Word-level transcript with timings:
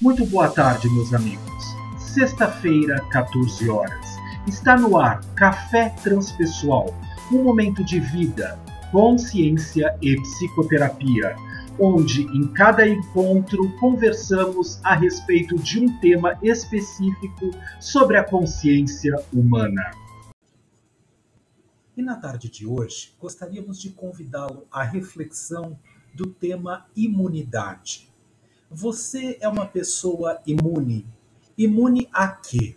Muito 0.00 0.24
boa 0.24 0.48
tarde, 0.48 0.88
meus 0.88 1.12
amigos. 1.12 1.76
Sexta-feira, 1.98 3.06
14 3.10 3.68
horas. 3.68 4.16
Está 4.46 4.74
no 4.74 4.96
ar 4.96 5.20
Café 5.34 5.90
Transpessoal, 6.02 6.98
um 7.30 7.42
momento 7.42 7.84
de 7.84 8.00
vida, 8.00 8.58
consciência 8.90 9.94
e 10.00 10.16
psicoterapia, 10.16 11.36
onde 11.78 12.22
em 12.34 12.50
cada 12.50 12.88
encontro 12.88 13.70
conversamos 13.78 14.82
a 14.82 14.94
respeito 14.94 15.54
de 15.56 15.80
um 15.80 16.00
tema 16.00 16.38
específico 16.42 17.50
sobre 17.78 18.16
a 18.16 18.24
consciência 18.24 19.14
humana. 19.30 19.90
E 21.94 22.00
na 22.00 22.16
tarde 22.16 22.48
de 22.48 22.66
hoje, 22.66 23.12
gostaríamos 23.20 23.78
de 23.78 23.90
convidá-lo 23.90 24.66
à 24.72 24.82
reflexão 24.82 25.78
do 26.14 26.26
tema 26.26 26.86
imunidade. 26.96 28.09
Você 28.72 29.36
é 29.40 29.48
uma 29.48 29.66
pessoa 29.66 30.40
imune. 30.46 31.04
Imune 31.58 32.08
a 32.12 32.28
quê? 32.28 32.76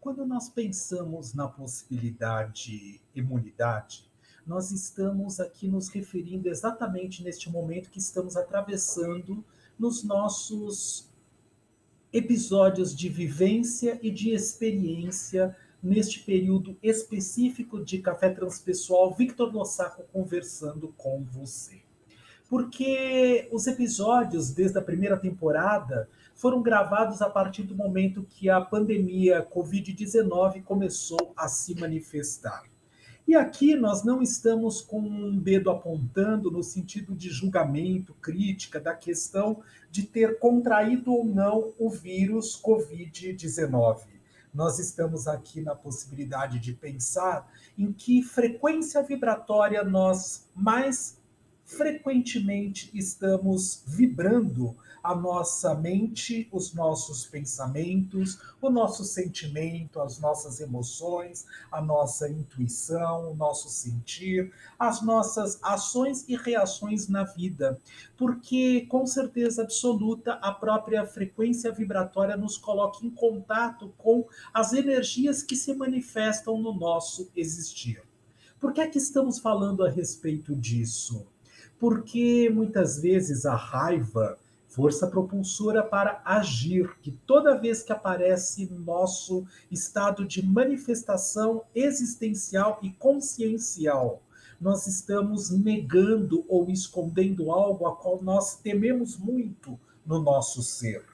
Quando 0.00 0.24
nós 0.24 0.48
pensamos 0.48 1.34
na 1.34 1.46
possibilidade 1.46 3.02
imunidade, 3.14 4.10
nós 4.46 4.70
estamos 4.70 5.40
aqui 5.40 5.68
nos 5.68 5.90
referindo 5.90 6.48
exatamente 6.48 7.22
neste 7.22 7.50
momento 7.50 7.90
que 7.90 7.98
estamos 7.98 8.34
atravessando 8.34 9.44
nos 9.78 10.02
nossos 10.02 11.10
episódios 12.10 12.96
de 12.96 13.10
vivência 13.10 14.00
e 14.02 14.10
de 14.10 14.30
experiência 14.30 15.54
neste 15.82 16.20
período 16.20 16.78
específico 16.82 17.84
de 17.84 17.98
Café 17.98 18.30
Transpessoal 18.30 19.12
Victor 19.14 19.52
Lossaco 19.52 20.02
conversando 20.10 20.94
com 20.96 21.22
você 21.24 21.85
porque 22.48 23.48
os 23.50 23.66
episódios 23.66 24.50
desde 24.50 24.78
a 24.78 24.82
primeira 24.82 25.16
temporada 25.16 26.08
foram 26.34 26.62
gravados 26.62 27.22
a 27.22 27.28
partir 27.28 27.62
do 27.62 27.74
momento 27.74 28.26
que 28.28 28.48
a 28.48 28.60
pandemia 28.60 29.46
Covid-19 29.52 30.62
começou 30.62 31.32
a 31.36 31.48
se 31.48 31.74
manifestar. 31.74 32.64
E 33.26 33.34
aqui 33.34 33.74
nós 33.74 34.04
não 34.04 34.22
estamos 34.22 34.80
com 34.80 35.00
um 35.00 35.36
dedo 35.36 35.68
apontando 35.68 36.48
no 36.48 36.62
sentido 36.62 37.12
de 37.12 37.28
julgamento, 37.28 38.14
crítica 38.14 38.78
da 38.78 38.94
questão 38.94 39.60
de 39.90 40.04
ter 40.04 40.38
contraído 40.38 41.12
ou 41.12 41.24
não 41.24 41.72
o 41.76 41.90
vírus 41.90 42.60
Covid-19. 42.62 44.02
Nós 44.54 44.78
estamos 44.78 45.26
aqui 45.26 45.60
na 45.60 45.74
possibilidade 45.74 46.60
de 46.60 46.72
pensar 46.72 47.50
em 47.76 47.92
que 47.92 48.22
frequência 48.22 49.02
vibratória 49.02 49.82
nós 49.82 50.48
mais 50.54 51.18
frequentemente 51.66 52.90
estamos 52.94 53.82
vibrando 53.84 54.76
a 55.02 55.14
nossa 55.14 55.74
mente, 55.74 56.48
os 56.50 56.72
nossos 56.72 57.26
pensamentos, 57.26 58.40
o 58.60 58.70
nosso 58.70 59.04
sentimento, 59.04 60.00
as 60.00 60.18
nossas 60.18 60.60
emoções, 60.60 61.44
a 61.70 61.80
nossa 61.80 62.28
intuição, 62.28 63.30
o 63.30 63.36
nosso 63.36 63.68
sentir, 63.68 64.52
as 64.78 65.02
nossas 65.02 65.60
ações 65.62 66.24
e 66.28 66.36
reações 66.36 67.08
na 67.08 67.24
vida. 67.24 67.80
Porque, 68.16 68.86
com 68.88 69.06
certeza 69.06 69.62
absoluta, 69.62 70.34
a 70.34 70.52
própria 70.52 71.04
frequência 71.04 71.70
vibratória 71.70 72.36
nos 72.36 72.56
coloca 72.56 73.04
em 73.04 73.10
contato 73.10 73.92
com 73.98 74.26
as 74.52 74.72
energias 74.72 75.42
que 75.42 75.54
se 75.54 75.74
manifestam 75.74 76.58
no 76.58 76.72
nosso 76.72 77.28
existir. 77.36 78.02
Por 78.58 78.72
que 78.72 78.80
é 78.80 78.88
que 78.88 78.98
estamos 78.98 79.38
falando 79.38 79.84
a 79.84 79.90
respeito 79.90 80.56
disso? 80.56 81.26
Porque 81.78 82.50
muitas 82.52 83.00
vezes 83.00 83.44
a 83.44 83.54
raiva, 83.54 84.38
força 84.68 85.06
propulsora 85.06 85.82
para 85.82 86.20
agir, 86.24 86.96
que 87.00 87.10
toda 87.10 87.58
vez 87.58 87.82
que 87.82 87.92
aparece 87.92 88.70
nosso 88.70 89.46
estado 89.70 90.26
de 90.26 90.44
manifestação 90.44 91.62
existencial 91.74 92.78
e 92.82 92.90
consciencial, 92.90 94.22
nós 94.60 94.86
estamos 94.86 95.50
negando 95.50 96.44
ou 96.48 96.70
escondendo 96.70 97.50
algo 97.50 97.86
a 97.86 97.96
qual 97.96 98.22
nós 98.22 98.56
tememos 98.56 99.18
muito 99.18 99.78
no 100.04 100.20
nosso 100.20 100.62
ser. 100.62 101.04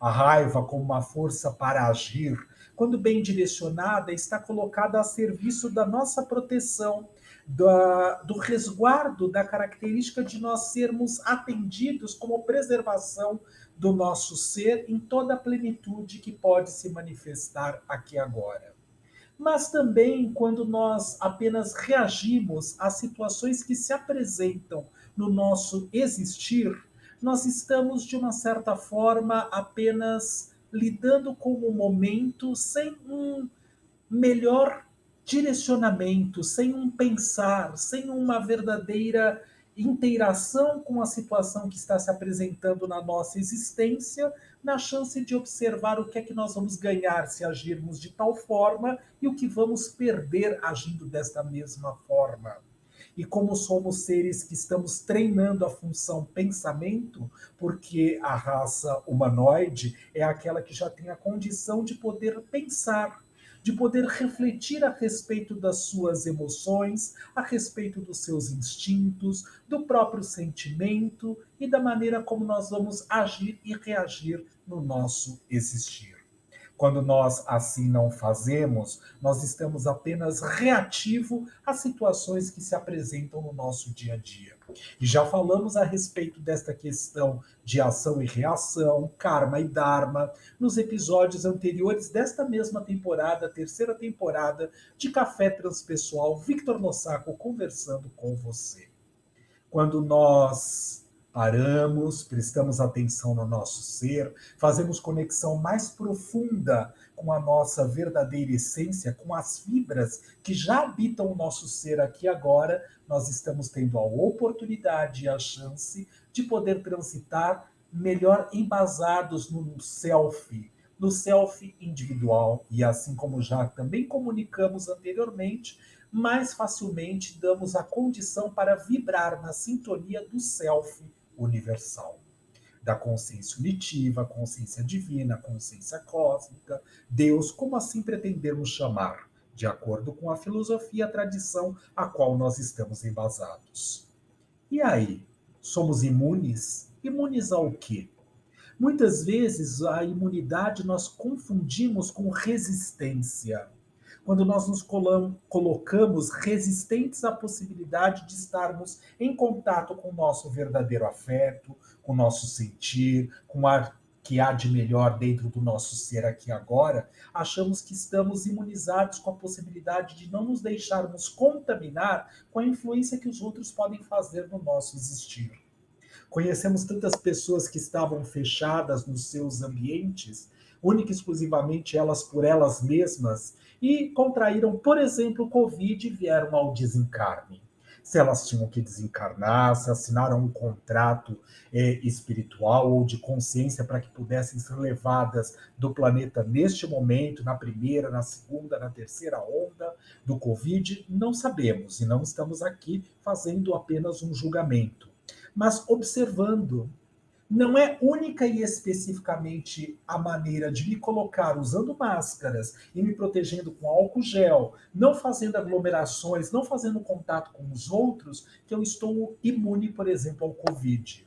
A 0.00 0.10
raiva, 0.10 0.62
como 0.64 0.82
uma 0.82 1.00
força 1.00 1.50
para 1.50 1.86
agir, 1.88 2.38
quando 2.74 2.98
bem 2.98 3.22
direcionada, 3.22 4.12
está 4.12 4.38
colocada 4.38 4.98
a 4.98 5.04
serviço 5.04 5.70
da 5.70 5.86
nossa 5.86 6.22
proteção 6.22 7.08
da, 7.46 8.22
do 8.22 8.38
resguardo 8.38 9.28
da 9.28 9.44
característica 9.44 10.22
de 10.22 10.40
nós 10.40 10.72
sermos 10.72 11.20
atendidos 11.20 12.14
como 12.14 12.44
preservação 12.44 13.40
do 13.76 13.92
nosso 13.92 14.36
ser 14.36 14.84
em 14.88 14.98
toda 14.98 15.34
a 15.34 15.36
plenitude 15.36 16.18
que 16.18 16.32
pode 16.32 16.70
se 16.70 16.90
manifestar 16.90 17.82
aqui 17.88 18.18
agora. 18.18 18.74
Mas 19.38 19.70
também 19.70 20.32
quando 20.32 20.64
nós 20.64 21.16
apenas 21.20 21.74
reagimos 21.74 22.78
às 22.78 22.94
situações 22.98 23.62
que 23.62 23.74
se 23.74 23.92
apresentam 23.92 24.86
no 25.16 25.28
nosso 25.28 25.88
existir, 25.92 26.72
nós 27.20 27.44
estamos, 27.44 28.04
de 28.04 28.16
uma 28.16 28.32
certa 28.32 28.76
forma, 28.76 29.48
apenas 29.52 30.54
lidando 30.72 31.34
com 31.34 31.54
o 31.54 31.72
momento 31.72 32.56
sem 32.56 32.96
um 33.06 33.48
melhor 34.08 34.84
direcionamento, 35.32 36.44
sem 36.44 36.74
um 36.74 36.90
pensar, 36.90 37.78
sem 37.78 38.10
uma 38.10 38.38
verdadeira 38.38 39.42
interação 39.74 40.80
com 40.80 41.00
a 41.00 41.06
situação 41.06 41.70
que 41.70 41.76
está 41.76 41.98
se 41.98 42.10
apresentando 42.10 42.86
na 42.86 43.02
nossa 43.02 43.38
existência, 43.38 44.30
na 44.62 44.76
chance 44.76 45.24
de 45.24 45.34
observar 45.34 45.98
o 45.98 46.04
que 46.04 46.18
é 46.18 46.22
que 46.22 46.34
nós 46.34 46.54
vamos 46.54 46.76
ganhar 46.76 47.26
se 47.28 47.46
agirmos 47.46 47.98
de 47.98 48.10
tal 48.10 48.34
forma 48.34 48.98
e 49.22 49.26
o 49.26 49.34
que 49.34 49.48
vamos 49.48 49.88
perder 49.88 50.62
agindo 50.62 51.06
desta 51.06 51.42
mesma 51.42 51.96
forma. 52.06 52.58
E 53.16 53.24
como 53.24 53.56
somos 53.56 54.04
seres 54.04 54.44
que 54.44 54.52
estamos 54.52 55.00
treinando 55.00 55.64
a 55.64 55.70
função 55.70 56.26
pensamento, 56.26 57.30
porque 57.56 58.20
a 58.22 58.34
raça 58.36 59.02
humanoide 59.06 59.96
é 60.14 60.22
aquela 60.22 60.60
que 60.60 60.74
já 60.74 60.90
tem 60.90 61.08
a 61.08 61.16
condição 61.16 61.82
de 61.82 61.94
poder 61.94 62.38
pensar, 62.42 63.21
de 63.62 63.72
poder 63.72 64.04
refletir 64.06 64.84
a 64.84 64.90
respeito 64.90 65.54
das 65.54 65.84
suas 65.84 66.26
emoções, 66.26 67.14
a 67.34 67.42
respeito 67.42 68.00
dos 68.00 68.18
seus 68.18 68.50
instintos, 68.50 69.44
do 69.68 69.84
próprio 69.84 70.22
sentimento 70.22 71.38
e 71.60 71.66
da 71.66 71.78
maneira 71.78 72.22
como 72.22 72.44
nós 72.44 72.70
vamos 72.70 73.06
agir 73.08 73.60
e 73.64 73.74
reagir 73.76 74.44
no 74.66 74.80
nosso 74.80 75.40
existir. 75.48 76.11
Quando 76.82 77.00
nós 77.00 77.44
assim 77.46 77.88
não 77.88 78.10
fazemos, 78.10 79.00
nós 79.20 79.44
estamos 79.44 79.86
apenas 79.86 80.40
reativo 80.40 81.46
às 81.64 81.76
situações 81.76 82.50
que 82.50 82.60
se 82.60 82.74
apresentam 82.74 83.40
no 83.40 83.52
nosso 83.52 83.94
dia 83.94 84.14
a 84.14 84.16
dia. 84.16 84.56
E 85.00 85.06
já 85.06 85.24
falamos 85.24 85.76
a 85.76 85.84
respeito 85.84 86.40
desta 86.40 86.74
questão 86.74 87.40
de 87.64 87.80
ação 87.80 88.20
e 88.20 88.26
reação, 88.26 89.08
karma 89.16 89.60
e 89.60 89.68
dharma, 89.68 90.32
nos 90.58 90.76
episódios 90.76 91.44
anteriores 91.44 92.08
desta 92.08 92.44
mesma 92.44 92.80
temporada, 92.80 93.48
terceira 93.48 93.94
temporada 93.94 94.68
de 94.98 95.10
Café 95.12 95.50
Transpessoal, 95.50 96.36
Victor 96.36 96.80
Lossaco 96.80 97.36
conversando 97.36 98.10
com 98.16 98.34
você. 98.34 98.88
Quando 99.70 100.02
nós 100.02 101.01
paramos, 101.32 102.22
prestamos 102.22 102.78
atenção 102.78 103.34
no 103.34 103.46
nosso 103.46 103.82
ser, 103.82 104.34
fazemos 104.58 105.00
conexão 105.00 105.56
mais 105.56 105.88
profunda 105.88 106.92
com 107.16 107.32
a 107.32 107.40
nossa 107.40 107.88
verdadeira 107.88 108.52
essência, 108.52 109.14
com 109.14 109.34
as 109.34 109.60
fibras 109.60 110.20
que 110.42 110.52
já 110.52 110.82
habitam 110.82 111.32
o 111.32 111.34
nosso 111.34 111.66
ser 111.66 112.00
aqui 112.00 112.28
agora, 112.28 112.84
nós 113.08 113.28
estamos 113.30 113.68
tendo 113.70 113.98
a 113.98 114.04
oportunidade 114.04 115.24
e 115.24 115.28
a 115.28 115.38
chance 115.38 116.06
de 116.30 116.42
poder 116.42 116.82
transitar 116.82 117.72
melhor 117.90 118.50
embasados 118.52 119.50
no 119.50 119.80
self, 119.80 120.70
no 120.98 121.10
self 121.10 121.74
individual. 121.80 122.66
E 122.70 122.84
assim 122.84 123.14
como 123.14 123.40
já 123.40 123.66
também 123.66 124.06
comunicamos 124.06 124.88
anteriormente, 124.88 125.78
mais 126.10 126.52
facilmente 126.52 127.38
damos 127.38 127.74
a 127.74 127.82
condição 127.82 128.52
para 128.52 128.76
vibrar 128.76 129.40
na 129.40 129.52
sintonia 129.52 130.26
do 130.28 130.38
self 130.38 131.02
universal, 131.36 132.20
da 132.82 132.94
consciência 132.94 133.58
unitiva, 133.60 134.24
consciência 134.24 134.82
divina, 134.82 135.36
consciência 135.36 135.98
cósmica, 136.00 136.82
Deus, 137.08 137.52
como 137.52 137.76
assim 137.76 138.02
pretendemos 138.02 138.70
chamar, 138.70 139.30
de 139.54 139.66
acordo 139.66 140.12
com 140.12 140.30
a 140.30 140.36
filosofia 140.36 141.04
a 141.06 141.10
tradição 141.10 141.76
a 141.94 142.06
qual 142.06 142.36
nós 142.36 142.58
estamos 142.58 143.04
embasados. 143.04 144.08
E 144.70 144.80
aí, 144.80 145.24
somos 145.60 146.02
imunes? 146.02 146.90
Imunes 147.04 147.52
ao 147.52 147.70
quê? 147.70 148.08
Muitas 148.78 149.24
vezes 149.24 149.82
a 149.82 150.02
imunidade 150.02 150.84
nós 150.84 151.06
confundimos 151.06 152.10
com 152.10 152.30
resistência. 152.30 153.68
Quando 154.24 154.44
nós 154.44 154.68
nos 154.68 154.82
colocamos 155.48 156.30
resistentes 156.30 157.24
à 157.24 157.32
possibilidade 157.32 158.26
de 158.26 158.34
estarmos 158.34 159.00
em 159.18 159.34
contato 159.34 159.94
com 159.96 160.10
o 160.10 160.14
nosso 160.14 160.48
verdadeiro 160.48 161.06
afeto, 161.06 161.76
com 162.02 162.12
o 162.12 162.16
nosso 162.16 162.46
sentir, 162.46 163.32
com 163.48 163.66
a 163.66 163.92
que 164.22 164.38
há 164.38 164.52
de 164.52 164.70
melhor 164.70 165.18
dentro 165.18 165.48
do 165.48 165.60
nosso 165.60 165.96
ser 165.96 166.24
aqui 166.24 166.52
agora, 166.52 167.10
achamos 167.34 167.82
que 167.82 167.92
estamos 167.92 168.46
imunizados 168.46 169.18
com 169.18 169.30
a 169.30 169.34
possibilidade 169.34 170.14
de 170.14 170.30
não 170.30 170.44
nos 170.44 170.60
deixarmos 170.60 171.28
contaminar 171.28 172.30
com 172.50 172.60
a 172.60 172.64
influência 172.64 173.18
que 173.18 173.28
os 173.28 173.42
outros 173.42 173.72
podem 173.72 174.00
fazer 174.04 174.48
no 174.48 174.62
nosso 174.62 174.96
existir. 174.96 175.50
Conhecemos 176.30 176.84
tantas 176.84 177.16
pessoas 177.16 177.68
que 177.68 177.78
estavam 177.78 178.24
fechadas 178.24 179.06
nos 179.06 179.26
seus 179.26 179.60
ambientes, 179.60 180.48
única 180.82 181.10
e 181.10 181.14
exclusivamente 181.14 181.96
elas 181.96 182.22
por 182.22 182.44
elas 182.44 182.82
mesmas, 182.82 183.54
e 183.80 184.08
contraíram, 184.10 184.76
por 184.76 184.98
exemplo, 184.98 185.44
o 185.44 185.50
Covid 185.50 186.06
e 186.06 186.10
vieram 186.10 186.54
ao 186.54 186.72
desencarne. 186.72 187.62
Se 188.02 188.18
elas 188.18 188.48
tinham 188.48 188.66
que 188.66 188.80
desencarnar, 188.80 189.76
se 189.76 189.88
assinaram 189.88 190.40
um 190.40 190.48
contrato 190.48 191.38
é, 191.72 191.92
espiritual 192.02 192.92
ou 192.92 193.04
de 193.04 193.16
consciência 193.18 193.84
para 193.84 194.00
que 194.00 194.10
pudessem 194.10 194.58
ser 194.58 194.74
levadas 194.74 195.56
do 195.78 195.94
planeta 195.94 196.42
neste 196.42 196.86
momento, 196.86 197.44
na 197.44 197.54
primeira, 197.54 198.10
na 198.10 198.22
segunda, 198.22 198.78
na 198.78 198.90
terceira 198.90 199.40
onda 199.40 199.94
do 200.26 200.36
Covid, 200.36 201.06
não 201.08 201.32
sabemos 201.32 202.00
e 202.00 202.04
não 202.04 202.22
estamos 202.22 202.60
aqui 202.60 203.04
fazendo 203.20 203.72
apenas 203.72 204.20
um 204.22 204.34
julgamento, 204.34 205.08
mas 205.54 205.88
observando 205.88 206.90
não 207.52 207.76
é 207.76 207.98
única 208.00 208.46
e 208.46 208.62
especificamente 208.62 209.98
a 210.08 210.16
maneira 210.16 210.72
de 210.72 210.88
me 210.88 210.96
colocar 210.96 211.58
usando 211.58 211.94
máscaras 211.94 212.76
e 212.94 213.02
me 213.02 213.14
protegendo 213.14 213.72
com 213.72 213.86
álcool 213.86 214.22
gel, 214.22 214.72
não 214.94 215.14
fazendo 215.14 215.56
aglomerações, 215.56 216.50
não 216.50 216.64
fazendo 216.64 216.98
contato 217.00 217.52
com 217.52 217.70
os 217.70 217.90
outros, 217.90 218.46
que 218.66 218.74
eu 218.74 218.82
estou 218.82 219.36
imune, 219.44 219.92
por 219.92 220.08
exemplo, 220.08 220.46
ao 220.46 220.54
Covid. 220.54 221.26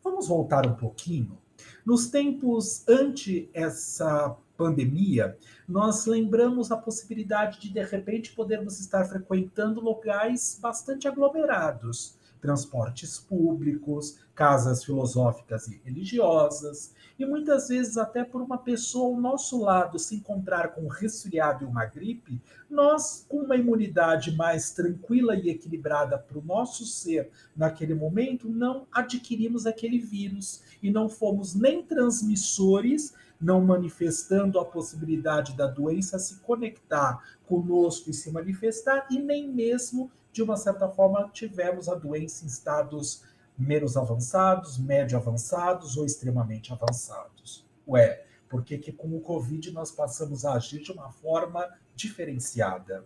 Vamos 0.00 0.28
voltar 0.28 0.64
um 0.64 0.76
pouquinho. 0.76 1.36
Nos 1.84 2.06
tempos 2.06 2.88
ante 2.88 3.50
essa 3.52 4.36
pandemia, 4.56 5.36
nós 5.68 6.06
lembramos 6.06 6.70
a 6.70 6.76
possibilidade 6.76 7.58
de, 7.58 7.70
de 7.70 7.82
repente, 7.82 8.32
podermos 8.32 8.78
estar 8.78 9.04
frequentando 9.06 9.80
locais 9.80 10.56
bastante 10.62 11.08
aglomerados 11.08 12.16
transportes 12.40 13.18
públicos, 13.18 14.18
casas 14.34 14.84
filosóficas 14.84 15.68
e 15.68 15.80
religiosas, 15.84 16.94
e 17.18 17.26
muitas 17.26 17.68
vezes 17.68 17.96
até 17.96 18.22
por 18.24 18.40
uma 18.40 18.58
pessoa 18.58 19.14
ao 19.14 19.20
nosso 19.20 19.60
lado 19.60 19.98
se 19.98 20.14
encontrar 20.14 20.68
com 20.68 20.82
um 20.82 20.88
resfriado 20.88 21.64
e 21.64 21.66
uma 21.66 21.84
gripe, 21.86 22.40
nós, 22.70 23.26
com 23.28 23.38
uma 23.38 23.56
imunidade 23.56 24.36
mais 24.36 24.70
tranquila 24.70 25.34
e 25.34 25.50
equilibrada 25.50 26.16
para 26.16 26.38
o 26.38 26.44
nosso 26.44 26.86
ser 26.86 27.30
naquele 27.56 27.94
momento, 27.94 28.48
não 28.48 28.86
adquirimos 28.92 29.66
aquele 29.66 29.98
vírus 29.98 30.62
e 30.82 30.90
não 30.90 31.08
fomos 31.08 31.54
nem 31.54 31.82
transmissores 31.82 33.14
não 33.40 33.60
manifestando 33.64 34.58
a 34.58 34.64
possibilidade 34.64 35.56
da 35.56 35.66
doença 35.66 36.18
se 36.18 36.36
conectar 36.40 37.22
conosco 37.46 38.10
e 38.10 38.14
se 38.14 38.30
manifestar, 38.30 39.06
e 39.10 39.18
nem 39.18 39.48
mesmo 39.48 40.10
de 40.38 40.42
uma 40.44 40.56
certa 40.56 40.88
forma, 40.88 41.28
tivemos 41.32 41.88
a 41.88 41.96
doença 41.96 42.44
em 42.44 42.46
estados 42.46 43.24
menos 43.58 43.96
avançados, 43.96 44.78
médio 44.78 45.18
avançados 45.18 45.96
ou 45.96 46.06
extremamente 46.06 46.72
avançados. 46.72 47.66
Ué, 47.88 48.24
por 48.48 48.62
que, 48.62 48.78
que 48.78 48.92
com 48.92 49.16
o 49.16 49.20
Covid 49.20 49.72
nós 49.72 49.90
passamos 49.90 50.44
a 50.44 50.52
agir 50.52 50.80
de 50.80 50.92
uma 50.92 51.10
forma 51.10 51.68
diferenciada? 51.96 53.04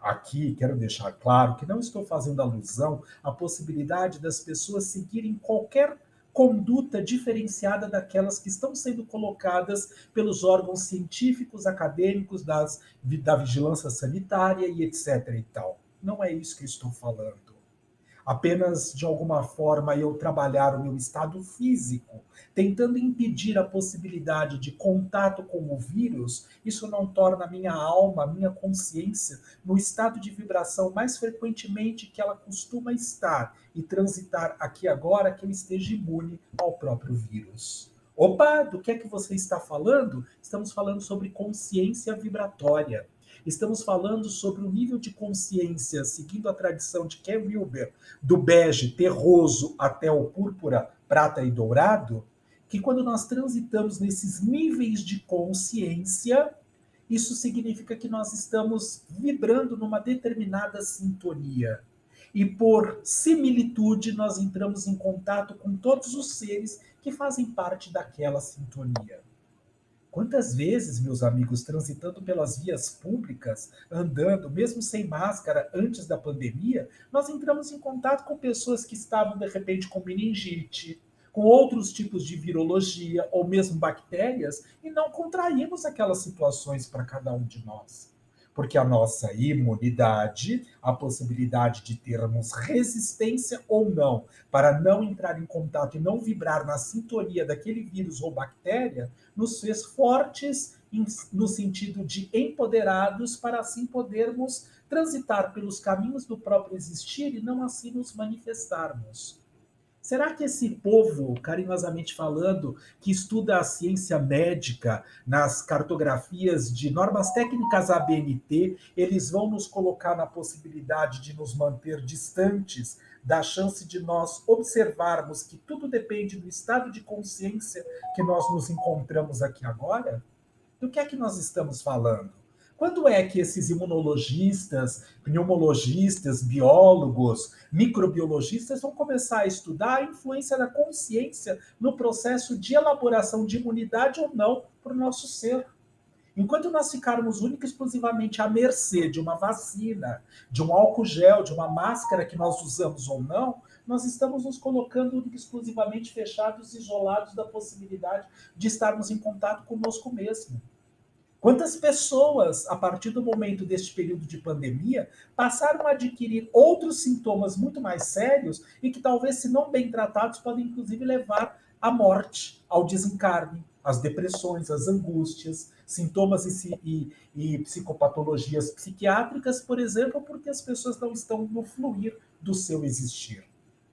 Aqui 0.00 0.54
quero 0.54 0.76
deixar 0.76 1.10
claro 1.14 1.56
que 1.56 1.66
não 1.66 1.80
estou 1.80 2.06
fazendo 2.06 2.40
alusão 2.40 3.02
à 3.24 3.32
possibilidade 3.32 4.20
das 4.20 4.38
pessoas 4.38 4.84
seguirem 4.84 5.34
qualquer 5.34 5.98
conduta 6.32 7.02
diferenciada 7.02 7.88
daquelas 7.88 8.38
que 8.38 8.48
estão 8.48 8.72
sendo 8.72 9.04
colocadas 9.04 10.06
pelos 10.14 10.44
órgãos 10.44 10.82
científicos, 10.82 11.66
acadêmicos, 11.66 12.44
das, 12.44 12.80
da 13.02 13.34
vigilância 13.34 13.90
sanitária 13.90 14.68
e 14.68 14.84
etc. 14.84 15.34
e 15.36 15.42
tal. 15.52 15.80
Não 16.02 16.22
é 16.22 16.32
isso 16.32 16.56
que 16.56 16.64
estou 16.64 16.90
falando. 16.90 17.58
Apenas, 18.28 18.92
de 18.92 19.06
alguma 19.06 19.42
forma, 19.42 19.96
eu 19.96 20.12
trabalhar 20.12 20.76
o 20.76 20.82
meu 20.82 20.94
estado 20.94 21.42
físico, 21.42 22.22
tentando 22.54 22.98
impedir 22.98 23.56
a 23.56 23.64
possibilidade 23.64 24.58
de 24.58 24.70
contato 24.70 25.42
com 25.42 25.72
o 25.72 25.78
vírus, 25.78 26.46
isso 26.62 26.86
não 26.86 27.06
torna 27.06 27.46
a 27.46 27.50
minha 27.50 27.72
alma, 27.72 28.24
a 28.24 28.26
minha 28.26 28.50
consciência, 28.50 29.40
no 29.64 29.78
estado 29.78 30.20
de 30.20 30.30
vibração 30.30 30.90
mais 30.90 31.16
frequentemente 31.16 32.06
que 32.06 32.20
ela 32.20 32.36
costuma 32.36 32.92
estar 32.92 33.56
e 33.74 33.82
transitar 33.82 34.56
aqui 34.60 34.86
agora, 34.86 35.32
que 35.32 35.46
eu 35.46 35.50
esteja 35.50 35.94
imune 35.94 36.38
ao 36.60 36.74
próprio 36.74 37.14
vírus. 37.14 37.90
Opa, 38.14 38.62
do 38.62 38.78
que 38.78 38.90
é 38.90 38.98
que 38.98 39.08
você 39.08 39.34
está 39.34 39.58
falando? 39.58 40.26
Estamos 40.42 40.70
falando 40.70 41.00
sobre 41.00 41.30
consciência 41.30 42.14
vibratória. 42.14 43.08
Estamos 43.48 43.82
falando 43.82 44.28
sobre 44.28 44.62
o 44.62 44.70
nível 44.70 44.98
de 44.98 45.10
consciência, 45.10 46.04
seguindo 46.04 46.50
a 46.50 46.52
tradição 46.52 47.06
de 47.06 47.16
Ken 47.16 47.38
Wilber, 47.38 47.94
do 48.22 48.36
bege 48.36 48.90
terroso 48.90 49.74
até 49.78 50.10
o 50.12 50.26
púrpura, 50.26 50.90
prata 51.08 51.42
e 51.42 51.50
dourado, 51.50 52.22
que 52.68 52.78
quando 52.78 53.02
nós 53.02 53.26
transitamos 53.26 53.98
nesses 53.98 54.42
níveis 54.42 55.00
de 55.00 55.20
consciência, 55.20 56.52
isso 57.08 57.34
significa 57.34 57.96
que 57.96 58.06
nós 58.06 58.34
estamos 58.34 59.02
vibrando 59.08 59.78
numa 59.78 59.98
determinada 59.98 60.82
sintonia. 60.82 61.80
E 62.34 62.44
por 62.44 63.00
similitude, 63.02 64.12
nós 64.12 64.36
entramos 64.36 64.86
em 64.86 64.94
contato 64.94 65.54
com 65.54 65.74
todos 65.74 66.14
os 66.14 66.32
seres 66.32 66.82
que 67.00 67.10
fazem 67.10 67.46
parte 67.46 67.90
daquela 67.90 68.42
sintonia. 68.42 69.26
Quantas 70.18 70.52
vezes, 70.52 70.98
meus 70.98 71.22
amigos, 71.22 71.62
transitando 71.62 72.20
pelas 72.20 72.58
vias 72.58 72.90
públicas, 72.90 73.70
andando, 73.88 74.50
mesmo 74.50 74.82
sem 74.82 75.06
máscara, 75.06 75.70
antes 75.72 76.08
da 76.08 76.18
pandemia, 76.18 76.88
nós 77.12 77.28
entramos 77.28 77.70
em 77.70 77.78
contato 77.78 78.24
com 78.24 78.36
pessoas 78.36 78.84
que 78.84 78.96
estavam, 78.96 79.38
de 79.38 79.46
repente, 79.46 79.86
com 79.86 80.02
meningite, 80.04 81.00
com 81.30 81.42
outros 81.42 81.92
tipos 81.92 82.26
de 82.26 82.34
virologia 82.34 83.28
ou 83.30 83.46
mesmo 83.46 83.78
bactérias, 83.78 84.64
e 84.82 84.90
não 84.90 85.08
contraímos 85.08 85.84
aquelas 85.84 86.18
situações 86.18 86.84
para 86.84 87.04
cada 87.04 87.32
um 87.32 87.44
de 87.44 87.64
nós 87.64 88.17
porque 88.58 88.76
a 88.76 88.82
nossa 88.82 89.32
imunidade, 89.34 90.66
a 90.82 90.92
possibilidade 90.92 91.80
de 91.84 91.94
termos 91.94 92.50
resistência 92.50 93.60
ou 93.68 93.88
não, 93.88 94.24
para 94.50 94.80
não 94.80 95.04
entrar 95.04 95.40
em 95.40 95.46
contato 95.46 95.96
e 95.96 96.00
não 96.00 96.18
vibrar 96.18 96.66
na 96.66 96.76
sintonia 96.76 97.46
daquele 97.46 97.84
vírus 97.84 98.20
ou 98.20 98.32
bactéria, 98.32 99.12
nos 99.36 99.60
fez 99.60 99.84
fortes 99.84 100.76
no 101.32 101.46
sentido 101.46 102.04
de 102.04 102.28
empoderados 102.32 103.36
para 103.36 103.60
assim 103.60 103.86
podermos 103.86 104.66
transitar 104.88 105.52
pelos 105.52 105.78
caminhos 105.78 106.24
do 106.24 106.36
próprio 106.36 106.76
existir 106.76 107.36
e 107.36 107.40
não 107.40 107.62
assim 107.62 107.92
nos 107.92 108.12
manifestarmos. 108.12 109.37
Será 110.08 110.32
que 110.32 110.44
esse 110.44 110.70
povo, 110.70 111.38
carinhosamente 111.38 112.14
falando, 112.14 112.74
que 112.98 113.10
estuda 113.10 113.58
a 113.58 113.62
ciência 113.62 114.18
médica 114.18 115.04
nas 115.26 115.60
cartografias 115.60 116.74
de 116.74 116.88
normas 116.88 117.30
técnicas 117.32 117.90
ABNT, 117.90 118.78
eles 118.96 119.30
vão 119.30 119.50
nos 119.50 119.68
colocar 119.68 120.16
na 120.16 120.24
possibilidade 120.24 121.20
de 121.20 121.36
nos 121.36 121.54
manter 121.54 122.00
distantes 122.00 122.98
da 123.22 123.42
chance 123.42 123.86
de 123.86 124.00
nós 124.00 124.42
observarmos 124.48 125.42
que 125.42 125.58
tudo 125.58 125.86
depende 125.86 126.38
do 126.38 126.48
estado 126.48 126.90
de 126.90 127.02
consciência 127.02 127.84
que 128.16 128.22
nós 128.22 128.50
nos 128.50 128.70
encontramos 128.70 129.42
aqui 129.42 129.66
agora? 129.66 130.24
Do 130.80 130.88
que 130.88 130.98
é 130.98 131.04
que 131.04 131.16
nós 131.16 131.36
estamos 131.36 131.82
falando? 131.82 132.32
Quando 132.78 133.08
é 133.08 133.26
que 133.26 133.40
esses 133.40 133.70
imunologistas, 133.70 135.04
pneumologistas, 135.24 136.44
biólogos, 136.44 137.52
microbiologistas 137.72 138.80
vão 138.80 138.92
começar 138.92 139.40
a 139.40 139.46
estudar 139.48 139.96
a 139.96 140.04
influência 140.04 140.56
da 140.56 140.68
consciência 140.68 141.58
no 141.80 141.96
processo 141.96 142.56
de 142.56 142.76
elaboração 142.76 143.44
de 143.44 143.56
imunidade 143.56 144.20
ou 144.20 144.30
não 144.32 144.62
para 144.80 144.92
o 144.92 144.96
nosso 144.96 145.26
ser? 145.26 145.66
Enquanto 146.36 146.70
nós 146.70 146.92
ficarmos 146.92 147.40
única 147.40 147.66
e 147.66 147.68
exclusivamente 147.68 148.40
à 148.40 148.48
mercê 148.48 149.08
de 149.08 149.18
uma 149.18 149.34
vacina, 149.34 150.22
de 150.48 150.62
um 150.62 150.72
álcool 150.72 151.04
gel, 151.04 151.42
de 151.42 151.52
uma 151.52 151.66
máscara 151.66 152.24
que 152.24 152.38
nós 152.38 152.62
usamos 152.62 153.08
ou 153.08 153.20
não, 153.20 153.60
nós 153.84 154.04
estamos 154.04 154.44
nos 154.44 154.56
colocando 154.56 155.14
única 155.14 155.34
e 155.34 155.36
exclusivamente 155.36 156.12
fechados, 156.12 156.74
isolados 156.74 157.34
da 157.34 157.44
possibilidade 157.44 158.28
de 158.56 158.68
estarmos 158.68 159.10
em 159.10 159.18
contato 159.18 159.66
conosco 159.66 160.14
mesmo. 160.14 160.62
Quantas 161.40 161.76
pessoas, 161.76 162.66
a 162.66 162.76
partir 162.76 163.10
do 163.10 163.22
momento 163.22 163.64
deste 163.64 163.94
período 163.94 164.26
de 164.26 164.38
pandemia, 164.38 165.08
passaram 165.36 165.86
a 165.86 165.92
adquirir 165.92 166.50
outros 166.52 167.02
sintomas 167.02 167.56
muito 167.56 167.80
mais 167.80 168.04
sérios 168.04 168.64
e 168.82 168.90
que 168.90 169.00
talvez, 169.00 169.36
se 169.36 169.48
não 169.48 169.70
bem 169.70 169.90
tratados, 169.90 170.40
podem 170.40 170.66
inclusive 170.66 171.04
levar 171.04 171.60
à 171.80 171.92
morte, 171.92 172.64
ao 172.68 172.84
desencarne, 172.84 173.64
as 173.84 174.00
depressões, 174.00 174.70
as 174.70 174.88
angústias, 174.88 175.72
sintomas 175.86 176.44
e, 176.44 176.78
e, 176.84 177.12
e, 177.34 177.58
psicopatologias 177.60 178.70
psiquiátricas, 178.72 179.62
por 179.62 179.78
exemplo, 179.78 180.20
porque 180.20 180.50
as 180.50 180.60
pessoas 180.60 180.98
não 180.98 181.12
estão 181.12 181.46
no 181.46 181.62
fluir 181.62 182.18
do 182.40 182.52
seu 182.52 182.84
existir. 182.84 183.44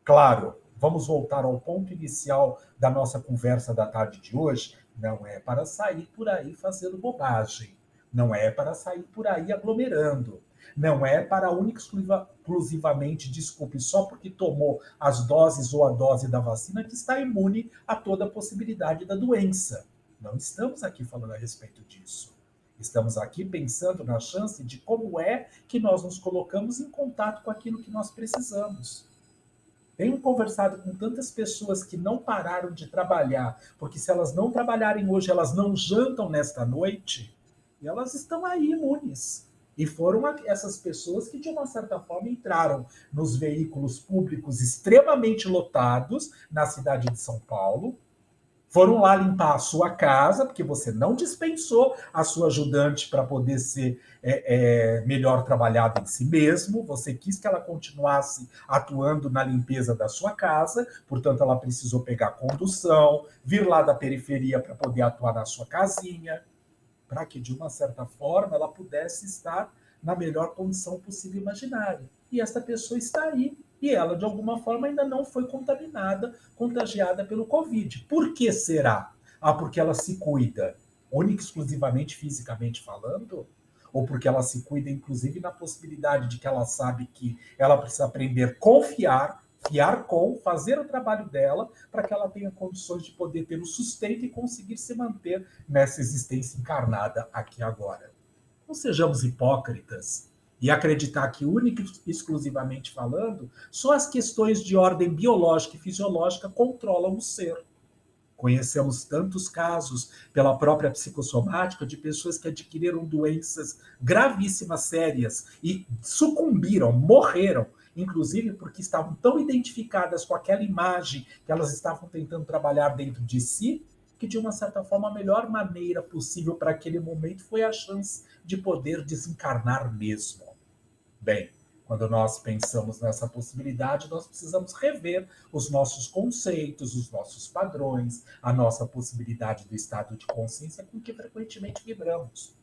Claro, 0.03 0.55
vamos 0.75 1.07
voltar 1.07 1.45
ao 1.45 1.59
ponto 1.59 1.93
inicial 1.93 2.59
da 2.77 2.89
nossa 2.89 3.19
conversa 3.19 3.73
da 3.73 3.85
tarde 3.85 4.19
de 4.19 4.35
hoje. 4.35 4.75
Não 4.97 5.25
é 5.25 5.39
para 5.39 5.65
sair 5.65 6.07
por 6.15 6.29
aí 6.29 6.55
fazendo 6.55 6.97
bobagem. 6.97 7.75
Não 8.13 8.33
é 8.33 8.49
para 8.49 8.73
sair 8.73 9.03
por 9.03 9.27
aí 9.27 9.51
aglomerando. 9.51 10.41
Não 10.75 11.05
é 11.05 11.21
para 11.21 11.51
única 11.51 11.79
exclusivamente, 11.79 13.31
desculpe, 13.31 13.79
só 13.79 14.05
porque 14.05 14.29
tomou 14.29 14.81
as 14.99 15.25
doses 15.25 15.73
ou 15.73 15.85
a 15.85 15.91
dose 15.91 16.27
da 16.27 16.39
vacina 16.39 16.83
que 16.83 16.93
está 16.93 17.19
imune 17.19 17.71
a 17.87 17.95
toda 17.95 18.25
a 18.25 18.29
possibilidade 18.29 19.05
da 19.05 19.15
doença. 19.15 19.85
Não 20.19 20.35
estamos 20.35 20.83
aqui 20.83 21.03
falando 21.03 21.33
a 21.33 21.37
respeito 21.37 21.81
disso. 21.83 22.35
Estamos 22.79 23.17
aqui 23.17 23.45
pensando 23.45 24.03
na 24.03 24.19
chance 24.19 24.63
de 24.63 24.77
como 24.79 25.19
é 25.19 25.47
que 25.67 25.79
nós 25.79 26.03
nos 26.03 26.19
colocamos 26.19 26.79
em 26.79 26.89
contato 26.89 27.43
com 27.43 27.49
aquilo 27.49 27.81
que 27.81 27.91
nós 27.91 28.11
precisamos. 28.11 29.05
Tenho 29.97 30.19
conversado 30.19 30.81
com 30.81 30.93
tantas 30.95 31.31
pessoas 31.31 31.83
que 31.83 31.95
não 31.95 32.17
pararam 32.17 32.71
de 32.71 32.87
trabalhar, 32.87 33.59
porque 33.77 33.97
se 33.97 34.11
elas 34.11 34.33
não 34.33 34.51
trabalharem 34.51 35.09
hoje, 35.09 35.31
elas 35.31 35.55
não 35.55 35.75
jantam 35.75 36.29
nesta 36.29 36.65
noite, 36.65 37.35
e 37.81 37.87
elas 37.87 38.13
estão 38.13 38.45
aí 38.45 38.71
imunes. 38.71 39.47
E 39.77 39.85
foram 39.85 40.23
essas 40.45 40.77
pessoas 40.77 41.27
que, 41.27 41.39
de 41.39 41.49
uma 41.49 41.65
certa 41.65 41.99
forma, 41.99 42.29
entraram 42.29 42.85
nos 43.11 43.35
veículos 43.35 43.99
públicos 43.99 44.61
extremamente 44.61 45.47
lotados 45.47 46.31
na 46.49 46.65
cidade 46.65 47.07
de 47.09 47.19
São 47.19 47.39
Paulo, 47.39 47.97
foram 48.75 48.99
lá 48.99 49.15
limpar 49.15 49.55
a 49.55 49.57
sua 49.57 49.89
casa, 49.89 50.45
porque 50.45 50.61
você 50.61 50.91
não 50.91 51.15
dispensou 51.15 51.95
a 52.13 52.25
sua 52.25 52.47
ajudante 52.47 53.07
para 53.09 53.23
poder 53.23 53.57
ser 53.57 54.01
é, 54.21 54.97
é, 54.97 55.05
melhor 55.05 55.45
trabalhada 55.45 56.01
em 56.01 56.05
si 56.05 56.25
mesmo, 56.25 56.83
você 56.83 57.13
quis 57.13 57.39
que 57.39 57.47
ela 57.47 57.61
continuasse 57.61 58.49
atuando 58.67 59.29
na 59.29 59.45
limpeza 59.45 59.95
da 59.95 60.09
sua 60.09 60.31
casa, 60.31 60.85
portanto, 61.07 61.41
ela 61.41 61.55
precisou 61.55 62.01
pegar 62.01 62.31
condução, 62.31 63.25
vir 63.45 63.65
lá 63.65 63.81
da 63.81 63.95
periferia 63.95 64.59
para 64.59 64.75
poder 64.75 65.03
atuar 65.03 65.33
na 65.33 65.45
sua 65.45 65.65
casinha 65.65 66.43
para 67.07 67.25
que, 67.25 67.39
de 67.39 67.53
uma 67.53 67.69
certa 67.69 68.05
forma, 68.05 68.57
ela 68.57 68.67
pudesse 68.67 69.25
estar 69.25 69.73
na 70.03 70.17
melhor 70.17 70.53
condição 70.53 70.99
possível 70.99 71.41
imaginária. 71.41 72.09
E 72.29 72.41
esta 72.41 72.59
pessoa 72.59 72.97
está 72.97 73.23
aí, 73.23 73.57
e 73.81 73.91
ela, 73.91 74.17
de 74.17 74.25
alguma 74.25 74.57
forma, 74.59 74.87
ainda 74.87 75.03
não 75.03 75.23
foi 75.25 75.47
contaminada, 75.47 76.33
contagiada 76.55 77.25
pelo 77.25 77.45
Covid. 77.45 78.05
Por 78.09 78.33
que 78.33 78.51
será? 78.51 79.13
Ah, 79.39 79.53
porque 79.53 79.79
ela 79.79 79.93
se 79.93 80.17
cuida, 80.17 80.75
única 81.11 81.43
exclusivamente 81.43 82.15
fisicamente 82.15 82.81
falando? 82.81 83.47
Ou 83.93 84.05
porque 84.05 84.27
ela 84.27 84.41
se 84.41 84.63
cuida, 84.63 84.89
inclusive, 84.89 85.39
na 85.39 85.51
possibilidade 85.51 86.27
de 86.27 86.37
que 86.39 86.47
ela 86.47 86.65
sabe 86.65 87.07
que 87.13 87.37
ela 87.57 87.77
precisa 87.77 88.05
aprender 88.05 88.43
a 88.43 88.55
confiar 88.55 89.45
fiar 89.67 90.03
com, 90.03 90.37
fazer 90.43 90.79
o 90.79 90.85
trabalho 90.85 91.27
dela, 91.29 91.69
para 91.91 92.03
que 92.03 92.13
ela 92.13 92.29
tenha 92.29 92.51
condições 92.51 93.03
de 93.03 93.11
poder 93.11 93.45
ter 93.45 93.59
o 93.59 93.65
sustento 93.65 94.23
e 94.25 94.29
conseguir 94.29 94.77
se 94.77 94.95
manter 94.95 95.47
nessa 95.67 96.01
existência 96.01 96.59
encarnada 96.59 97.27
aqui 97.33 97.63
agora. 97.63 98.11
Não 98.67 98.75
sejamos 98.75 99.23
hipócritas 99.23 100.31
e 100.65 100.71
acreditar 100.71 101.27
que, 101.27 101.45
única 101.45 101.83
e 101.83 102.09
exclusivamente 102.09 102.91
falando, 102.91 103.51
só 103.69 103.93
as 103.93 104.09
questões 104.09 104.63
de 104.63 104.75
ordem 104.75 105.13
biológica 105.13 105.75
e 105.75 105.79
fisiológica 105.79 106.49
controlam 106.49 107.15
o 107.15 107.21
ser. 107.21 107.63
Conhecemos 108.35 109.03
tantos 109.03 109.47
casos 109.47 110.09
pela 110.33 110.57
própria 110.57 110.89
psicossomática 110.89 111.85
de 111.85 111.95
pessoas 111.95 112.39
que 112.39 112.47
adquiriram 112.47 113.05
doenças 113.05 113.77
gravíssimas, 114.01 114.85
sérias 114.85 115.49
e 115.63 115.85
sucumbiram, 116.01 116.91
morreram 116.91 117.67
inclusive 117.95 118.53
porque 118.53 118.81
estavam 118.81 119.13
tão 119.21 119.39
identificadas 119.39 120.25
com 120.25 120.33
aquela 120.33 120.63
imagem 120.63 121.27
que 121.45 121.51
elas 121.51 121.75
estavam 121.75 122.09
tentando 122.09 122.43
trabalhar 122.43 122.89
dentro 122.89 123.23
de 123.23 123.39
si, 123.39 123.85
que 124.17 124.25
de 124.25 124.39
uma 124.39 124.51
certa 124.51 124.83
forma 124.83 125.09
a 125.09 125.13
melhor 125.13 125.47
maneira 125.47 126.01
possível 126.01 126.55
para 126.55 126.71
aquele 126.71 126.99
momento 126.99 127.43
foi 127.43 127.61
a 127.61 127.71
chance 127.71 128.23
de 128.43 128.57
poder 128.57 129.05
desencarnar 129.05 129.95
mesmo. 129.95 130.54
Bem, 131.19 131.49
quando 131.85 132.09
nós 132.09 132.39
pensamos 132.39 132.99
nessa 132.99 133.27
possibilidade, 133.27 134.09
nós 134.09 134.27
precisamos 134.27 134.73
rever 134.73 135.27
os 135.51 135.69
nossos 135.69 136.07
conceitos, 136.07 136.95
os 136.95 137.11
nossos 137.11 137.47
padrões, 137.47 138.25
a 138.41 138.51
nossa 138.51 138.85
possibilidade 138.87 139.67
do 139.67 139.75
estado 139.75 140.17
de 140.17 140.25
consciência 140.25 140.83
com 140.83 140.99
que 140.99 141.13
frequentemente 141.13 141.83
vibramos. 141.85 142.55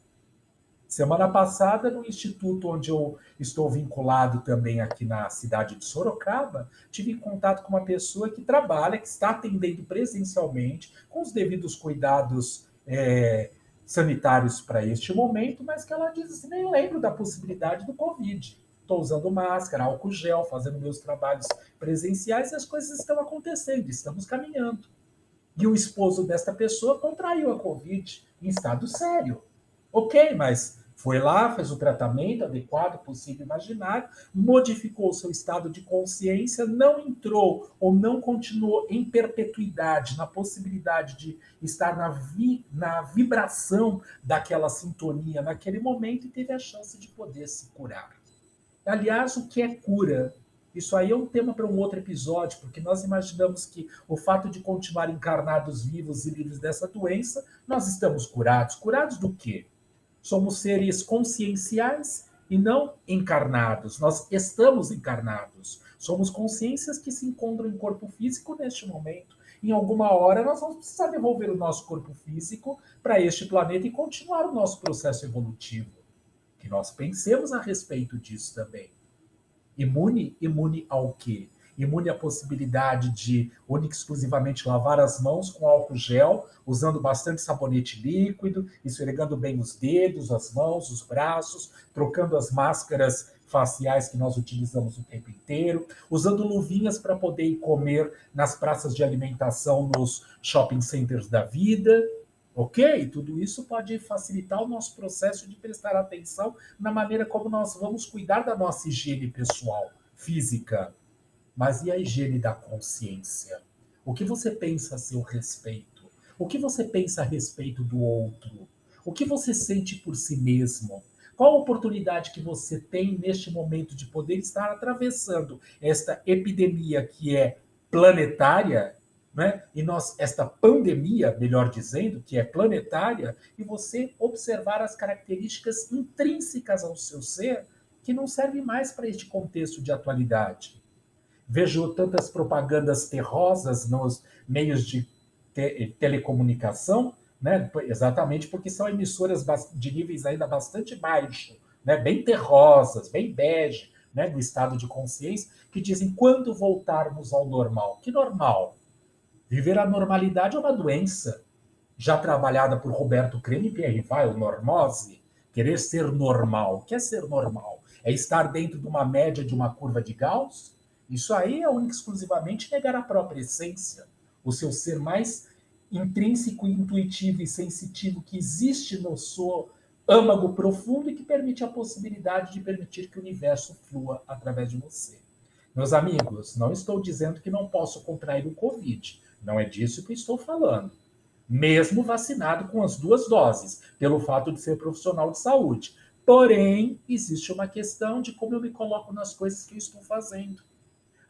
Semana 0.93 1.27
passada, 1.27 1.91
no 1.91 2.05
instituto 2.05 2.69
onde 2.69 2.91
eu 2.91 3.17
estou 3.41 3.71
vinculado 3.71 4.43
também 4.43 4.81
aqui 4.81 5.07
na 5.07 5.31
cidade 5.31 5.77
de 5.77 5.87
Sorocaba, 5.87 6.69
tive 6.91 7.15
contato 7.15 7.63
com 7.63 7.71
uma 7.71 7.85
pessoa 7.85 8.29
que 8.29 8.43
trabalha, 8.43 8.99
que 8.99 9.09
está 9.09 9.31
atendendo 9.31 9.85
presencialmente, 9.85 10.93
com 11.09 11.23
os 11.23 11.33
devidos 11.33 11.75
cuidados 11.77 12.67
é, 12.87 13.53
sanitários 13.93 14.61
para 14.61 14.85
este 14.85 15.15
momento, 15.15 15.63
mas 15.63 15.85
que 15.85 15.93
ela 15.93 16.11
diz 16.11 16.31
assim: 16.31 16.49
nem 16.49 16.69
lembro 16.71 17.01
da 17.01 17.11
possibilidade 17.11 17.87
do 17.87 17.95
Covid. 17.95 18.59
Estou 18.81 19.01
usando 19.01 19.31
máscara, 19.31 19.85
álcool 19.85 20.11
gel, 20.11 20.45
fazendo 20.45 20.81
meus 20.81 20.99
trabalhos 20.99 21.47
presenciais 21.79 22.53
e 22.53 22.57
as 22.57 22.65
coisas 22.65 22.99
estão 22.99 23.21
acontecendo, 23.21 23.89
estamos 23.89 24.27
caminhando. 24.27 24.89
E 25.57 25.67
o 25.67 25.75
esposo 25.75 26.27
desta 26.27 26.53
pessoa 26.53 26.99
contraiu 26.99 27.53
a 27.53 27.59
Covid 27.59 28.27
em 28.41 28.49
estado 28.49 28.87
sério. 28.89 29.43
Ok, 29.93 30.35
mas 30.35 30.82
foi 30.95 31.19
lá, 31.19 31.55
fez 31.55 31.71
o 31.71 31.77
tratamento 31.77 32.45
adequado, 32.45 33.03
possível, 33.03 33.45
imaginário, 33.45 34.09
modificou 34.35 35.11
o 35.11 35.13
seu 35.13 35.31
estado 35.31 35.69
de 35.69 35.83
consciência, 35.83 36.65
não 36.67 37.01
entrou 37.01 37.71
ou 37.81 37.95
não 37.95 38.21
continuou 38.21 38.87
em 38.89 39.05
perpetuidade, 39.05 40.17
na 40.17 40.27
possibilidade 40.27 41.17
de 41.17 41.39
estar 41.61 41.97
na, 41.97 42.09
vi, 42.09 42.65
na 42.73 43.03
vibração 43.03 44.01
daquela 44.23 44.69
sintonia 44.69 45.43
naquele 45.43 45.81
momento 45.81 46.27
e 46.27 46.31
teve 46.31 46.53
a 46.53 46.59
chance 46.59 46.99
de 46.99 47.09
poder 47.09 47.49
se 47.49 47.71
curar. 47.71 48.11
Aliás, 48.85 49.37
o 49.37 49.49
que 49.49 49.63
é 49.63 49.75
cura? 49.75 50.35
Isso 50.75 50.97
aí 50.97 51.11
é 51.11 51.17
um 51.17 51.27
tema 51.27 51.53
para 51.53 51.67
um 51.67 51.79
outro 51.79 51.99
episódio, 51.99 52.59
porque 52.61 52.81
nós 52.81 53.05
imaginamos 53.05 53.67
que 53.67 53.89
o 54.09 54.17
fato 54.17 54.49
de 54.49 54.61
continuar 54.61 55.11
encarnados 55.11 55.85
vivos 55.85 56.25
e 56.27 56.31
livres 56.31 56.59
dessa 56.59 56.89
doença, 56.89 57.45
nós 57.69 57.87
estamos 57.87 58.27
curados. 58.27 58.75
Curados 58.77 59.19
do 59.19 59.33
quê? 59.35 59.67
Somos 60.23 60.59
seres 60.61 61.03
conscienciais 61.03 62.31
e 62.49 62.57
não 62.57 62.95
encarnados. 63.09 63.99
Nós 63.99 64.29
estamos 64.31 64.93
encarnados. 64.93 65.83
Somos 65.99 66.31
consciências 66.31 66.99
que 66.99 67.11
se 67.11 67.27
encontram 67.27 67.69
em 67.69 67.77
corpo 67.77 68.07
físico 68.07 68.55
neste 68.55 68.87
momento. 68.87 69.37
Em 69.63 69.73
alguma 69.73 70.13
hora, 70.13 70.45
nós 70.45 70.61
vamos 70.61 70.77
precisar 70.79 71.09
devolver 71.09 71.51
o 71.51 71.57
nosso 71.57 71.87
corpo 71.87 72.15
físico 72.15 72.81
para 73.03 73.21
este 73.21 73.47
planeta 73.47 73.87
e 73.87 73.91
continuar 73.91 74.47
o 74.47 74.55
nosso 74.55 74.81
processo 74.81 75.25
evolutivo. 75.25 75.91
Que 76.59 76.69
nós 76.69 76.91
pensemos 76.91 77.53
a 77.53 77.61
respeito 77.61 78.19
disso 78.19 78.55
também. 78.55 78.91
Imune, 79.77 80.37
imune 80.41 80.87
ao 80.89 81.13
quê? 81.13 81.49
Imune 81.77 82.11
à 82.11 82.15
possibilidade 82.15 83.11
de 83.11 83.51
única 83.69 83.95
exclusivamente 83.95 84.69
lavar 84.69 85.01
as 85.01 85.21
mãos 85.21 85.51
com 85.51 85.67
álcool 85.67 85.97
gel, 85.97 86.47
usando 86.67 87.01
bastante 87.01 87.41
sabonete 87.41 88.01
líquido, 88.01 88.67
esfregando 88.85 89.37
bem 89.37 89.59
os 89.59 89.75
dedos, 89.75 90.31
as 90.31 90.53
mãos, 90.53 90.91
os 90.91 91.03
braços, 91.03 91.71
trocando 91.93 92.37
as 92.37 92.51
máscaras 92.51 93.33
faciais 93.47 94.09
que 94.09 94.17
nós 94.17 94.39
utilizamos 94.39 94.97
o 94.97 95.05
tempo 95.05 95.29
inteiro, 95.31 95.87
usando 96.11 96.43
luvinhas 96.43 96.99
para 96.99 97.15
poder 97.15 97.57
comer 97.57 98.11
nas 98.35 98.57
praças 98.57 98.95
de 98.95 99.05
alimentação 99.05 99.91
nos 99.95 100.25
shopping 100.41 100.81
centers 100.81 101.29
da 101.29 101.45
vida. 101.45 102.03
Ok? 102.55 103.07
Tudo 103.09 103.41
isso 103.41 103.65
pode 103.65 103.99
facilitar 103.99 104.63
o 104.63 104.69
nosso 104.69 104.95
processo 104.97 105.49
de 105.49 105.57
prestar 105.57 105.97
atenção 105.97 106.55
na 106.79 106.91
maneira 106.91 107.25
como 107.25 107.49
nós 107.49 107.77
vamos 107.79 108.05
cuidar 108.07 108.41
da 108.41 108.57
nossa 108.57 108.89
higiene 108.89 109.31
pessoal, 109.31 109.91
física, 110.15 110.95
mas 111.57 111.83
e 111.83 111.91
a 111.91 111.97
higiene 111.97 112.39
da 112.39 112.53
consciência? 112.53 113.61
O 114.05 114.13
que 114.13 114.25
você 114.25 114.51
pensa 114.51 114.97
a 114.97 114.99
seu 114.99 115.21
respeito? 115.21 116.11
O 116.39 116.47
que 116.47 116.59
você 116.59 116.85
pensa 116.85 117.23
a 117.23 117.25
respeito 117.25 117.85
do 117.85 118.01
outro? 118.01 118.67
O 119.05 119.13
que 119.13 119.25
você 119.25 119.55
sente 119.55 119.97
por 119.97 120.17
si 120.17 120.37
mesmo? 120.37 121.03
Qual 121.37 121.55
a 121.55 121.59
oportunidade 121.59 122.33
que 122.33 122.41
você 122.41 122.81
tem 122.81 123.19
neste 123.19 123.51
momento 123.51 123.95
de 123.95 124.07
poder 124.07 124.37
estar 124.37 124.71
atravessando 124.71 125.61
esta 125.81 126.23
epidemia 126.27 127.07
que 127.07 127.37
é 127.37 127.59
planetária, 127.91 128.97
né? 129.35 129.65
E 129.75 129.83
nós 129.83 130.15
esta 130.19 130.45
pandemia, 130.45 131.37
melhor 131.39 131.71
dizendo, 131.71 132.23
que 132.23 132.37
é 132.37 132.45
planetária, 132.45 133.37
e 133.57 133.63
você 133.63 134.15
observar 134.19 134.83
as 134.83 134.95
características 134.95 135.91
intrínsecas 135.93 136.85
ao 136.85 136.97
seu 136.97 137.23
ser 137.23 137.67
que 138.03 138.13
não 138.13 138.27
servem 138.27 138.63
mais 138.63 138.93
para 138.93 139.09
este 139.09 139.27
contexto 139.27 139.81
de 139.81 139.93
atualidade. 139.93 140.82
Vejo 141.49 141.95
tantas 141.95 142.31
propagandas 142.31 143.09
terrosas 143.09 143.89
nos 143.89 144.23
meios 144.49 144.87
de 144.87 145.07
te 145.55 145.95
telecomunicação, 145.99 147.15
né? 147.41 147.71
Exatamente 147.83 148.49
porque 148.49 148.71
são 148.71 148.89
emissoras 148.89 149.45
de 149.75 149.93
níveis 149.93 150.25
ainda 150.25 150.47
bastante 150.47 150.97
baixos, 150.97 151.57
né? 151.85 151.97
Bem 151.97 152.25
terrosas, 152.25 153.11
bem 153.11 153.33
bege, 153.33 153.93
né? 154.15 154.31
Do 154.31 154.39
estado 154.39 154.77
de 154.77 154.87
consciência, 154.87 155.51
que 155.71 155.81
dizem 155.81 156.13
quando 156.15 156.55
voltarmos 156.55 157.33
ao 157.33 157.47
normal. 157.47 157.99
Que 158.03 158.11
normal? 158.11 158.77
Viver 159.49 159.79
a 159.79 159.87
normalidade 159.87 160.57
é 160.57 160.59
uma 160.59 160.73
doença 160.73 161.45
já 161.99 162.17
trabalhada 162.17 162.77
por 162.79 162.91
Roberto 162.91 163.41
Creme 163.41 163.69
e 163.69 163.71
Pierre 163.71 164.05
Weil, 164.09 164.37
normose, 164.37 165.23
querer 165.53 165.79
ser 165.79 166.11
normal. 166.11 166.77
O 166.77 166.81
que 166.83 166.95
é 166.95 166.99
ser 166.99 167.29
normal? 167.29 167.81
É 168.03 168.11
estar 168.11 168.45
dentro 168.45 168.79
de 168.79 168.87
uma 168.87 169.05
média 169.05 169.45
de 169.45 169.55
uma 169.55 169.75
curva 169.75 170.01
de 170.01 170.15
Gauss? 170.15 170.75
Isso 171.13 171.35
aí 171.35 171.61
é 171.61 171.69
única 171.69 171.93
exclusivamente 171.93 172.73
negar 172.73 172.97
a 172.97 173.03
própria 173.03 173.43
essência, 173.43 174.07
o 174.43 174.51
seu 174.51 174.73
ser 174.73 174.99
mais 174.99 175.47
intrínseco, 175.91 176.67
intuitivo 176.67 177.43
e 177.43 177.47
sensitivo 177.47 178.23
que 178.23 178.39
existe 178.39 178.97
no 178.99 179.15
seu 179.19 179.69
âmago 180.09 180.55
profundo 180.55 181.11
e 181.11 181.15
que 181.15 181.23
permite 181.23 181.63
a 181.63 181.69
possibilidade 181.69 182.55
de 182.55 182.63
permitir 182.63 183.11
que 183.11 183.19
o 183.19 183.21
universo 183.21 183.79
flua 183.83 184.23
através 184.27 184.71
de 184.71 184.79
você. 184.79 185.19
Meus 185.77 185.93
amigos, 185.93 186.57
não 186.57 186.73
estou 186.73 186.99
dizendo 186.99 187.43
que 187.43 187.51
não 187.51 187.69
posso 187.69 188.03
contrair 188.05 188.47
o 188.47 188.55
Covid. 188.55 189.21
Não 189.43 189.61
é 189.61 189.67
disso 189.67 190.07
que 190.07 190.15
estou 190.15 190.39
falando. 190.39 190.93
Mesmo 191.47 192.03
vacinado 192.03 192.69
com 192.69 192.83
as 192.83 192.97
duas 192.97 193.29
doses, 193.29 193.83
pelo 193.99 194.19
fato 194.19 194.51
de 194.51 194.63
ser 194.63 194.79
profissional 194.79 195.31
de 195.31 195.39
saúde. 195.39 195.95
Porém, 196.25 196.99
existe 197.07 197.53
uma 197.53 197.69
questão 197.69 198.23
de 198.23 198.33
como 198.33 198.55
eu 198.55 198.63
me 198.63 198.71
coloco 198.71 199.13
nas 199.13 199.35
coisas 199.35 199.67
que 199.67 199.75
eu 199.75 199.79
estou 199.79 200.01
fazendo. 200.01 200.72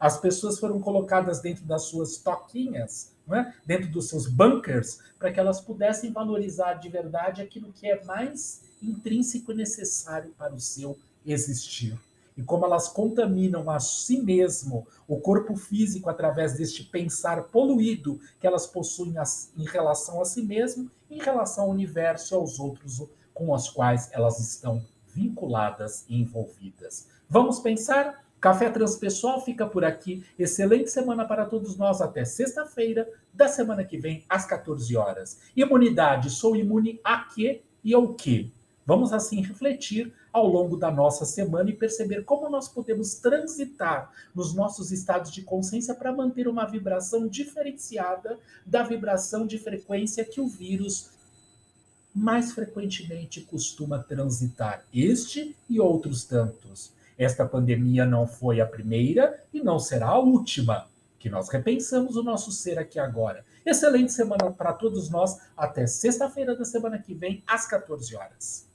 As 0.03 0.19
pessoas 0.19 0.59
foram 0.59 0.81
colocadas 0.81 1.39
dentro 1.39 1.63
das 1.63 1.83
suas 1.83 2.17
toquinhas, 2.17 3.13
é? 3.31 3.53
dentro 3.65 3.89
dos 3.89 4.09
seus 4.09 4.27
bunkers, 4.27 4.99
para 5.17 5.31
que 5.31 5.39
elas 5.39 5.61
pudessem 5.61 6.11
valorizar 6.11 6.73
de 6.73 6.89
verdade 6.89 7.41
aquilo 7.41 7.71
que 7.71 7.87
é 7.87 8.03
mais 8.03 8.63
intrínseco 8.81 9.53
e 9.53 9.55
necessário 9.55 10.33
para 10.37 10.53
o 10.53 10.59
seu 10.59 10.99
existir. 11.25 11.97
E 12.35 12.43
como 12.43 12.65
elas 12.65 12.89
contaminam 12.89 13.69
a 13.69 13.79
si 13.79 14.21
mesmo, 14.21 14.85
o 15.07 15.21
corpo 15.21 15.55
físico, 15.55 16.09
através 16.09 16.57
deste 16.57 16.83
pensar 16.83 17.43
poluído 17.43 18.19
que 18.41 18.45
elas 18.45 18.67
possuem 18.67 19.15
em 19.57 19.63
relação 19.63 20.21
a 20.21 20.25
si 20.25 20.43
mesmo, 20.43 20.91
em 21.09 21.19
relação 21.19 21.63
ao 21.63 21.69
universo 21.69 22.33
e 22.33 22.35
aos 22.35 22.59
outros 22.59 23.07
com 23.33 23.53
os 23.53 23.69
quais 23.69 24.09
elas 24.11 24.37
estão 24.37 24.85
vinculadas 25.13 26.03
e 26.09 26.19
envolvidas. 26.19 27.07
Vamos 27.29 27.61
pensar? 27.61 28.22
Café 28.43 28.69
Transpessoal 28.69 29.39
fica 29.39 29.65
por 29.65 29.85
aqui. 29.85 30.21
Excelente 30.37 30.91
semana 30.91 31.23
para 31.23 31.45
todos 31.45 31.77
nós. 31.77 32.01
Até 32.01 32.25
sexta-feira 32.25 33.09
da 33.33 33.47
semana 33.47 33.85
que 33.85 33.97
vem, 33.97 34.25
às 34.27 34.45
14 34.45 34.97
horas. 34.97 35.39
Imunidade, 35.55 36.29
sou 36.29 36.53
imune 36.53 36.99
a 37.05 37.19
quê 37.19 37.61
e 37.81 37.93
ao 37.93 38.13
quê? 38.13 38.49
Vamos 38.85 39.13
assim 39.13 39.41
refletir 39.41 40.13
ao 40.33 40.45
longo 40.45 40.75
da 40.75 40.91
nossa 40.91 41.23
semana 41.23 41.69
e 41.69 41.73
perceber 41.73 42.25
como 42.25 42.49
nós 42.49 42.67
podemos 42.67 43.15
transitar 43.15 44.11
nos 44.35 44.53
nossos 44.53 44.91
estados 44.91 45.31
de 45.31 45.43
consciência 45.43 45.95
para 45.95 46.11
manter 46.11 46.45
uma 46.45 46.65
vibração 46.65 47.29
diferenciada 47.29 48.37
da 48.65 48.83
vibração 48.83 49.47
de 49.47 49.57
frequência 49.57 50.25
que 50.25 50.41
o 50.41 50.49
vírus 50.49 51.11
mais 52.13 52.51
frequentemente 52.51 53.39
costuma 53.39 53.99
transitar. 53.99 54.83
Este 54.93 55.55
e 55.69 55.79
outros 55.79 56.25
tantos. 56.25 56.91
Esta 57.17 57.45
pandemia 57.45 58.05
não 58.05 58.27
foi 58.27 58.59
a 58.59 58.65
primeira 58.65 59.41
e 59.53 59.61
não 59.61 59.79
será 59.79 60.09
a 60.09 60.19
última. 60.19 60.87
Que 61.19 61.29
nós 61.29 61.47
repensamos 61.49 62.17
o 62.17 62.23
nosso 62.23 62.51
ser 62.51 62.77
aqui 62.77 62.99
agora. 62.99 63.45
Excelente 63.65 64.11
semana 64.11 64.51
para 64.51 64.73
todos 64.73 65.09
nós. 65.09 65.39
Até 65.55 65.87
sexta-feira 65.87 66.55
da 66.55 66.65
semana 66.65 66.99
que 66.99 67.13
vem, 67.13 67.41
às 67.47 67.65
14 67.65 68.15
horas. 68.15 68.72